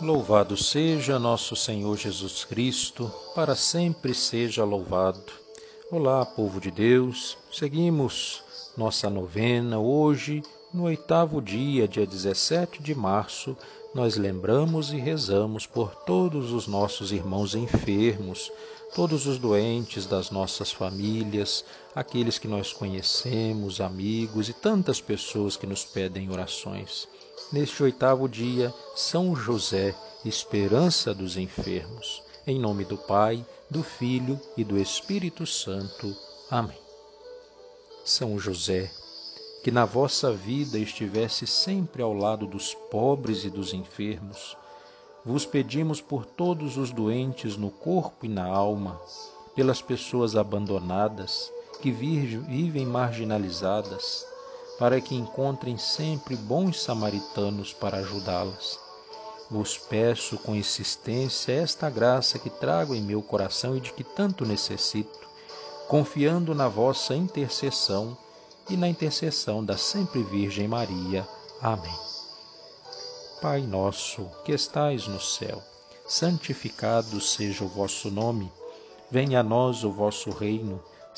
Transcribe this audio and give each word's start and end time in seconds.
Louvado 0.00 0.56
seja 0.56 1.18
nosso 1.18 1.56
Senhor 1.56 1.96
Jesus 1.96 2.44
Cristo, 2.44 3.10
para 3.34 3.56
sempre 3.56 4.14
seja 4.14 4.62
louvado. 4.62 5.32
Olá, 5.90 6.24
povo 6.24 6.60
de 6.60 6.70
Deus, 6.70 7.36
seguimos 7.50 8.40
nossa 8.76 9.10
novena 9.10 9.80
hoje, 9.80 10.40
no 10.72 10.84
oitavo 10.84 11.42
dia, 11.42 11.88
dia 11.88 12.06
17 12.06 12.80
de 12.80 12.94
março, 12.94 13.56
nós 13.92 14.16
lembramos 14.16 14.92
e 14.92 14.98
rezamos 14.98 15.66
por 15.66 15.92
todos 15.92 16.52
os 16.52 16.68
nossos 16.68 17.10
irmãos 17.10 17.56
enfermos, 17.56 18.52
todos 18.94 19.26
os 19.26 19.36
doentes 19.36 20.06
das 20.06 20.30
nossas 20.30 20.70
famílias, 20.70 21.64
aqueles 21.92 22.38
que 22.38 22.46
nós 22.46 22.72
conhecemos, 22.72 23.80
amigos 23.80 24.48
e 24.48 24.52
tantas 24.52 25.00
pessoas 25.00 25.56
que 25.56 25.66
nos 25.66 25.84
pedem 25.84 26.30
orações 26.30 27.08
neste 27.52 27.82
oitavo 27.82 28.28
dia, 28.28 28.72
São 28.94 29.34
José, 29.34 29.94
esperança 30.24 31.14
dos 31.14 31.36
enfermos. 31.36 32.22
Em 32.46 32.58
nome 32.58 32.84
do 32.84 32.96
Pai, 32.96 33.44
do 33.70 33.82
Filho 33.82 34.40
e 34.56 34.64
do 34.64 34.78
Espírito 34.78 35.46
Santo. 35.46 36.16
Amém. 36.50 36.78
São 38.04 38.38
José, 38.38 38.90
que 39.62 39.70
na 39.70 39.84
vossa 39.84 40.32
vida 40.32 40.78
estivesse 40.78 41.46
sempre 41.46 42.02
ao 42.02 42.14
lado 42.14 42.46
dos 42.46 42.74
pobres 42.90 43.44
e 43.44 43.50
dos 43.50 43.74
enfermos, 43.74 44.56
vos 45.24 45.44
pedimos 45.44 46.00
por 46.00 46.24
todos 46.24 46.78
os 46.78 46.90
doentes 46.90 47.56
no 47.56 47.70
corpo 47.70 48.24
e 48.24 48.28
na 48.28 48.46
alma, 48.46 48.98
pelas 49.54 49.82
pessoas 49.82 50.36
abandonadas, 50.36 51.52
que 51.82 51.90
vivem 51.90 52.86
marginalizadas, 52.86 54.26
para 54.78 55.00
que 55.00 55.14
encontrem 55.14 55.76
sempre 55.76 56.36
bons 56.36 56.80
samaritanos 56.80 57.72
para 57.72 57.98
ajudá-las. 57.98 58.78
Vos 59.50 59.76
peço 59.76 60.38
com 60.38 60.54
insistência 60.54 61.52
esta 61.52 61.90
graça 61.90 62.38
que 62.38 62.48
trago 62.48 62.94
em 62.94 63.02
meu 63.02 63.20
coração 63.20 63.76
e 63.76 63.80
de 63.80 63.92
que 63.92 64.04
tanto 64.04 64.46
necessito, 64.46 65.18
confiando 65.88 66.54
na 66.54 66.68
vossa 66.68 67.14
intercessão 67.14 68.16
e 68.68 68.76
na 68.76 68.86
intercessão 68.86 69.64
da 69.64 69.76
sempre 69.76 70.22
Virgem 70.22 70.68
Maria. 70.68 71.26
Amém. 71.60 71.98
Pai 73.40 73.62
nosso, 73.62 74.28
que 74.44 74.52
estais 74.52 75.06
no 75.08 75.20
céu, 75.20 75.62
santificado 76.06 77.20
seja 77.20 77.64
o 77.64 77.68
vosso 77.68 78.10
nome. 78.10 78.52
Venha 79.10 79.40
a 79.40 79.42
nós 79.42 79.82
o 79.82 79.90
vosso 79.90 80.30
reino 80.30 80.82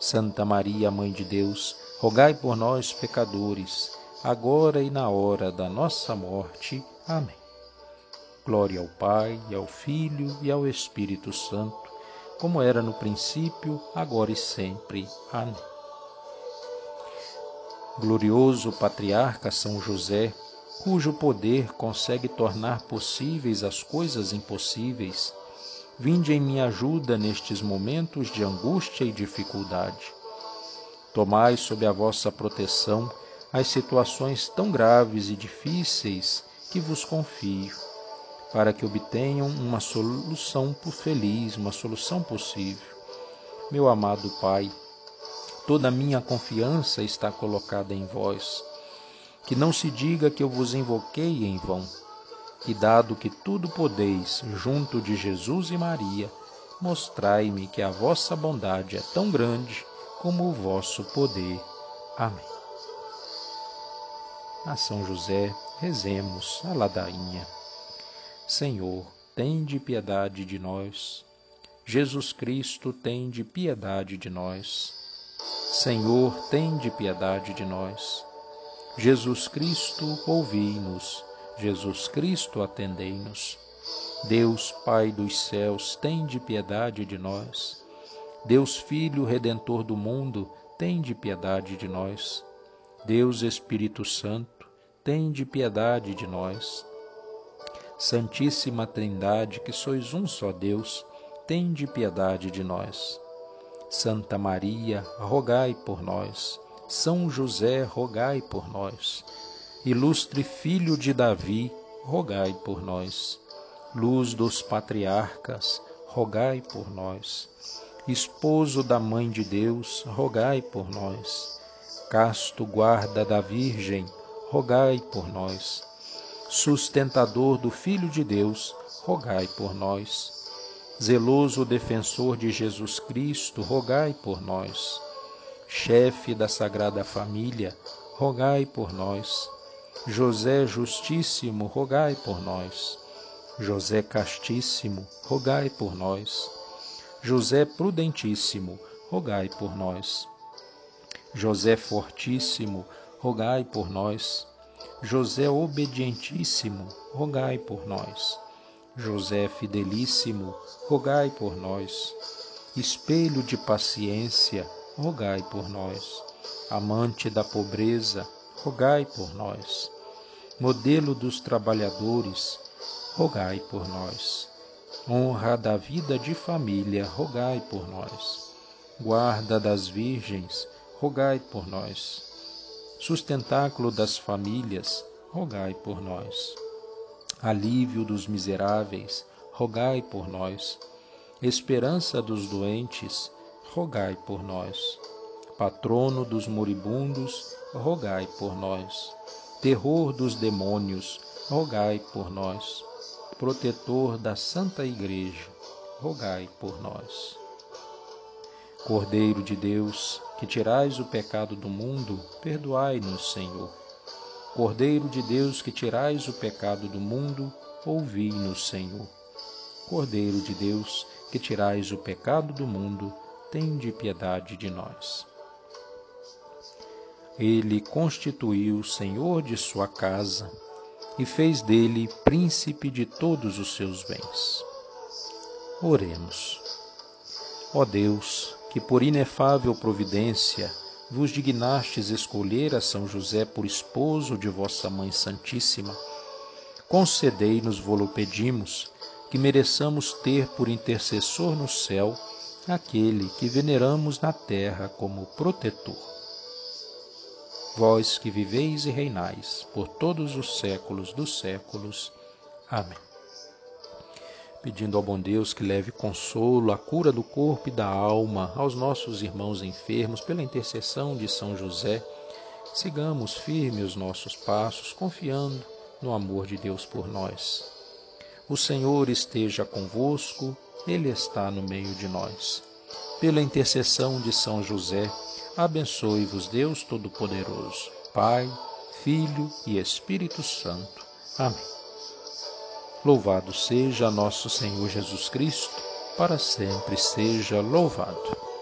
Santa 0.00 0.44
Maria, 0.44 0.90
Mãe 0.90 1.12
de 1.12 1.24
Deus, 1.24 1.76
rogai 1.98 2.34
por 2.34 2.56
nós, 2.56 2.92
pecadores, 2.92 3.92
agora 4.22 4.82
e 4.82 4.90
na 4.90 5.08
hora 5.08 5.50
da 5.50 5.68
nossa 5.68 6.14
morte. 6.14 6.84
Amém. 7.06 7.36
Glória 8.44 8.80
ao 8.80 8.88
Pai, 8.88 9.40
ao 9.54 9.66
Filho 9.66 10.36
e 10.42 10.50
ao 10.50 10.66
Espírito 10.66 11.32
Santo, 11.32 11.90
como 12.38 12.60
era 12.60 12.82
no 12.82 12.92
princípio, 12.92 13.80
agora 13.94 14.30
e 14.30 14.36
sempre. 14.36 15.08
Amém. 15.32 15.56
Glorioso 17.98 18.72
patriarca 18.72 19.50
São 19.50 19.80
José, 19.80 20.34
cujo 20.82 21.12
poder 21.12 21.72
consegue 21.74 22.28
tornar 22.28 22.82
possíveis 22.82 23.62
as 23.62 23.82
coisas 23.82 24.32
impossíveis, 24.32 25.32
Vinde 25.98 26.32
em 26.32 26.40
minha 26.40 26.64
ajuda 26.64 27.16
nestes 27.16 27.62
momentos 27.62 28.28
de 28.28 28.42
angústia 28.42 29.04
e 29.04 29.12
dificuldade. 29.12 30.12
Tomai 31.12 31.56
sob 31.56 31.86
a 31.86 31.92
vossa 31.92 32.32
proteção 32.32 33.08
as 33.52 33.68
situações 33.68 34.48
tão 34.48 34.72
graves 34.72 35.28
e 35.28 35.36
difíceis 35.36 36.42
que 36.72 36.80
vos 36.80 37.04
confio, 37.04 37.76
para 38.52 38.72
que 38.72 38.84
obtenham 38.84 39.46
uma 39.46 39.78
solução 39.78 40.74
feliz, 40.90 41.56
uma 41.56 41.70
solução 41.70 42.20
possível. 42.20 42.88
Meu 43.70 43.88
amado 43.88 44.28
Pai, 44.40 44.68
toda 45.64 45.86
a 45.86 45.92
minha 45.92 46.20
confiança 46.20 47.04
está 47.04 47.30
colocada 47.30 47.94
em 47.94 48.04
vós. 48.06 48.64
Que 49.46 49.54
não 49.54 49.72
se 49.72 49.92
diga 49.92 50.28
que 50.28 50.42
eu 50.42 50.48
vos 50.48 50.74
invoquei 50.74 51.44
em 51.44 51.56
vão 51.58 51.86
e 52.66 52.74
dado 52.74 53.14
que 53.14 53.28
tudo 53.28 53.68
podeis 53.68 54.42
junto 54.54 55.00
de 55.00 55.16
Jesus 55.16 55.70
e 55.70 55.76
Maria, 55.76 56.30
mostrai-me 56.80 57.66
que 57.66 57.82
a 57.82 57.90
vossa 57.90 58.34
bondade 58.34 58.96
é 58.96 59.02
tão 59.12 59.30
grande 59.30 59.84
como 60.20 60.48
o 60.48 60.52
vosso 60.52 61.04
poder. 61.04 61.60
Amém. 62.16 62.44
A 64.66 64.76
São 64.76 65.04
José, 65.06 65.54
rezemos 65.78 66.62
a 66.64 66.72
ladainha. 66.72 67.46
Senhor, 68.46 69.04
tende 69.34 69.78
piedade 69.78 70.44
de 70.44 70.58
nós. 70.58 71.24
Jesus 71.84 72.32
Cristo, 72.32 72.92
tende 72.92 73.44
piedade 73.44 74.16
de 74.16 74.30
nós. 74.30 74.94
Senhor, 75.70 76.32
tende 76.48 76.90
piedade 76.90 77.52
de 77.52 77.64
nós. 77.64 78.24
Jesus 78.96 79.48
Cristo, 79.48 80.18
ouvi-nos. 80.26 81.22
Jesus 81.58 82.08
Cristo, 82.08 82.62
atendei-nos. 82.62 83.58
Deus, 84.24 84.72
Pai 84.84 85.12
dos 85.12 85.38
céus, 85.38 85.96
tende 85.96 86.40
piedade 86.40 87.04
de 87.04 87.18
nós. 87.18 87.84
Deus, 88.44 88.76
Filho 88.76 89.24
Redentor 89.24 89.82
do 89.82 89.96
mundo, 89.96 90.50
tende 90.78 91.14
piedade 91.14 91.76
de 91.76 91.86
nós. 91.86 92.44
Deus, 93.04 93.42
Espírito 93.42 94.04
Santo, 94.04 94.66
tende 95.02 95.44
piedade 95.44 96.14
de 96.14 96.26
nós. 96.26 96.84
Santíssima 97.98 98.86
Trindade, 98.86 99.60
que 99.60 99.72
sois 99.72 100.14
um 100.14 100.26
só 100.26 100.50
Deus, 100.50 101.04
tende 101.46 101.86
piedade 101.86 102.50
de 102.50 102.64
nós. 102.64 103.20
Santa 103.90 104.36
Maria, 104.36 105.02
rogai 105.18 105.74
por 105.86 106.02
nós. 106.02 106.58
São 106.88 107.30
José, 107.30 107.82
rogai 107.82 108.42
por 108.42 108.68
nós. 108.68 109.24
Ilustre 109.86 110.42
Filho 110.42 110.96
de 110.96 111.12
Davi, 111.12 111.70
rogai 112.04 112.56
por 112.64 112.82
nós. 112.82 113.38
Luz 113.94 114.32
dos 114.32 114.62
patriarcas, 114.62 115.78
rogai 116.06 116.62
por 116.62 116.90
nós. 116.90 117.50
Esposo 118.08 118.82
da 118.82 118.98
Mãe 118.98 119.28
de 119.28 119.44
Deus, 119.44 120.02
rogai 120.06 120.62
por 120.62 120.88
nós. 120.88 121.60
Casto 122.08 122.64
guarda 122.64 123.26
da 123.26 123.42
Virgem, 123.42 124.06
rogai 124.48 125.02
por 125.12 125.28
nós. 125.28 125.84
Sustentador 126.48 127.58
do 127.58 127.70
Filho 127.70 128.08
de 128.08 128.24
Deus, 128.24 128.74
rogai 129.02 129.46
por 129.48 129.74
nós. 129.74 130.32
Zeloso 130.98 131.62
defensor 131.62 132.38
de 132.38 132.50
Jesus 132.50 132.98
Cristo, 132.98 133.60
rogai 133.60 134.14
por 134.14 134.40
nós. 134.40 134.98
Chefe 135.68 136.34
da 136.34 136.48
Sagrada 136.48 137.04
Família, 137.04 137.76
rogai 138.16 138.64
por 138.64 138.90
nós 138.90 139.52
José 140.06 140.66
Justíssimo, 140.66 141.64
rogai 141.64 142.14
por 142.14 142.38
nós. 142.42 142.98
José 143.58 144.02
Castíssimo, 144.02 145.06
rogai 145.22 145.70
por 145.70 145.96
nós. 145.96 146.50
José 147.22 147.64
Prudentíssimo, 147.64 148.78
rogai 149.10 149.48
por 149.48 149.74
nós. 149.74 150.28
José 151.32 151.74
Fortíssimo, 151.74 152.84
rogai 153.18 153.64
por 153.64 153.88
nós. 153.90 154.46
José 155.02 155.48
Obedientíssimo, 155.48 156.86
rogai 157.14 157.56
por 157.56 157.86
nós. 157.86 158.38
José 158.94 159.48
Fidelíssimo, 159.48 160.54
rogai 160.86 161.30
por 161.30 161.56
nós. 161.56 162.12
Espelho 162.76 163.42
de 163.42 163.56
paciência, 163.56 164.68
rogai 164.98 165.42
por 165.50 165.66
nós. 165.70 166.22
Amante 166.68 167.30
da 167.30 167.42
pobreza, 167.42 168.28
rogai 168.64 169.04
por 169.04 169.34
nós 169.34 169.94
modelo 170.60 171.14
dos 171.16 171.40
trabalhadores, 171.40 172.58
rogai 173.14 173.58
por 173.70 173.88
nós. 173.88 174.48
Honra 175.08 175.56
da 175.56 175.76
vida 175.76 176.18
de 176.18 176.34
família, 176.34 177.04
rogai 177.04 177.60
por 177.68 177.88
nós. 177.88 178.54
Guarda 179.00 179.58
das 179.58 179.88
virgens, 179.88 180.68
rogai 181.00 181.40
por 181.40 181.66
nós. 181.66 182.22
Sustentáculo 183.00 183.90
das 183.90 184.16
famílias, 184.16 185.04
rogai 185.30 185.74
por 185.74 186.00
nós. 186.00 186.54
alívio 187.42 188.04
dos 188.04 188.26
miseráveis, 188.26 189.26
rogai 189.52 190.00
por 190.00 190.28
nós. 190.28 190.78
Esperança 191.42 192.22
dos 192.22 192.46
doentes, 192.46 193.30
rogai 193.74 194.16
por 194.24 194.42
nós. 194.42 194.98
Patrono 195.58 196.24
dos 196.24 196.46
moribundos, 196.48 197.54
rogai 197.74 198.26
por 198.38 198.56
nós. 198.56 199.12
Terror 199.60 200.12
dos 200.12 200.36
demônios, 200.36 201.20
rogai 201.48 202.00
por 202.12 202.30
nós. 202.30 202.84
Protetor 203.38 204.16
da 204.16 204.36
Santa 204.36 204.84
Igreja, 204.84 205.48
rogai 206.00 206.48
por 206.60 206.80
nós. 206.80 207.36
Cordeiro 208.86 209.42
de 209.42 209.56
Deus, 209.56 210.20
que 210.38 210.46
tirais 210.46 210.98
o 211.00 211.04
pecado 211.06 211.56
do 211.56 211.68
mundo, 211.68 212.20
perdoai-nos, 212.42 213.32
Senhor. 213.32 213.70
Cordeiro 214.54 215.08
de 215.08 215.22
Deus, 215.22 215.60
que 215.60 215.72
tirais 215.72 216.28
o 216.28 216.32
pecado 216.32 216.86
do 216.86 217.00
mundo, 217.00 217.52
ouvi-nos, 217.84 218.68
Senhor. 218.68 219.06
Cordeiro 219.88 220.40
de 220.40 220.54
Deus, 220.54 221.06
que 221.32 221.38
tirais 221.38 221.90
o 221.90 221.96
pecado 221.96 222.52
do 222.52 222.66
mundo, 222.66 223.12
tende 223.50 223.90
piedade 223.90 224.56
de 224.56 224.70
nós. 224.70 225.26
Ele 227.38 227.80
constituiu 227.80 228.84
Senhor 228.84 229.42
de 229.42 229.56
sua 229.56 229.88
casa 229.88 230.50
e 231.18 231.26
fez 231.26 231.62
dele 231.62 232.08
príncipe 232.24 232.88
de 232.90 233.04
todos 233.04 233.58
os 233.58 233.74
seus 233.74 234.04
bens. 234.04 234.64
Oremos. 235.82 236.60
Ó 237.74 237.84
Deus, 237.84 238.54
que 238.70 238.80
por 238.80 239.02
inefável 239.02 239.74
providência 239.74 240.72
vos 241.10 241.30
dignastes 241.30 242.10
escolher 242.10 242.74
a 242.74 242.80
São 242.80 243.06
José 243.08 243.44
por 243.44 243.66
esposo 243.66 244.38
de 244.38 244.48
vossa 244.48 244.88
Mãe 244.88 245.10
Santíssima, 245.10 245.96
concedei-nos, 246.88 247.78
vos 247.80 248.10
pedimos, 248.10 248.90
que 249.28 249.36
mereçamos 249.36 250.12
ter 250.22 250.46
por 250.48 250.68
intercessor 250.68 251.56
no 251.56 251.68
céu 251.68 252.16
aquele 252.68 253.28
que 253.30 253.48
veneramos 253.48 254.20
na 254.20 254.32
terra 254.32 254.88
como 254.88 255.26
protetor. 255.36 256.13
Vós 257.76 258.18
que 258.18 258.30
viveis 258.30 258.86
e 258.86 258.90
reinais 258.90 259.66
por 259.74 259.88
todos 259.88 260.36
os 260.36 260.58
séculos 260.58 261.12
dos 261.12 261.38
séculos. 261.38 262.12
Amém 262.70 262.98
pedindo 264.64 264.96
ao 264.96 265.02
bom 265.02 265.20
Deus 265.20 265.52
que 265.52 265.62
leve 265.62 265.92
consolo, 265.92 266.72
a 266.72 266.78
cura 266.78 267.12
do 267.12 267.22
corpo 267.22 267.68
e 267.68 267.70
da 267.70 267.86
alma 267.86 268.50
aos 268.56 268.74
nossos 268.74 269.22
irmãos 269.22 269.62
enfermos 269.62 270.22
pela 270.22 270.42
intercessão 270.42 271.14
de 271.14 271.28
São 271.28 271.54
José. 271.54 272.02
Sigamos 272.74 273.34
firmes 273.34 273.84
os 273.84 273.94
nossos 273.94 274.34
passos, 274.34 274.94
confiando 274.94 275.62
no 276.00 276.14
amor 276.14 276.46
de 276.46 276.56
Deus 276.56 276.86
por 276.86 277.06
nós. 277.06 277.70
O 278.48 278.56
Senhor 278.56 279.10
esteja 279.10 279.66
convosco, 279.66 280.56
Ele 280.86 281.10
está 281.10 281.50
no 281.50 281.62
meio 281.62 281.94
de 281.96 282.08
nós. 282.08 282.62
Pela 283.20 283.42
intercessão 283.42 284.18
de 284.22 284.32
São 284.32 284.62
José, 284.62 285.12
abençoe-vos 285.56 286.48
Deus 286.48 286.82
Todo-Poderoso, 286.82 287.90
Pai, 288.12 288.50
Filho 289.02 289.50
e 289.66 289.78
Espírito 289.78 290.42
Santo. 290.42 291.04
Amém. 291.38 291.58
Louvado 293.04 293.52
seja 293.52 294.10
nosso 294.10 294.48
Senhor 294.48 294.88
Jesus 294.88 295.28
Cristo, 295.28 295.74
para 296.16 296.38
sempre 296.38 296.96
seja 296.96 297.60
louvado. 297.60 298.53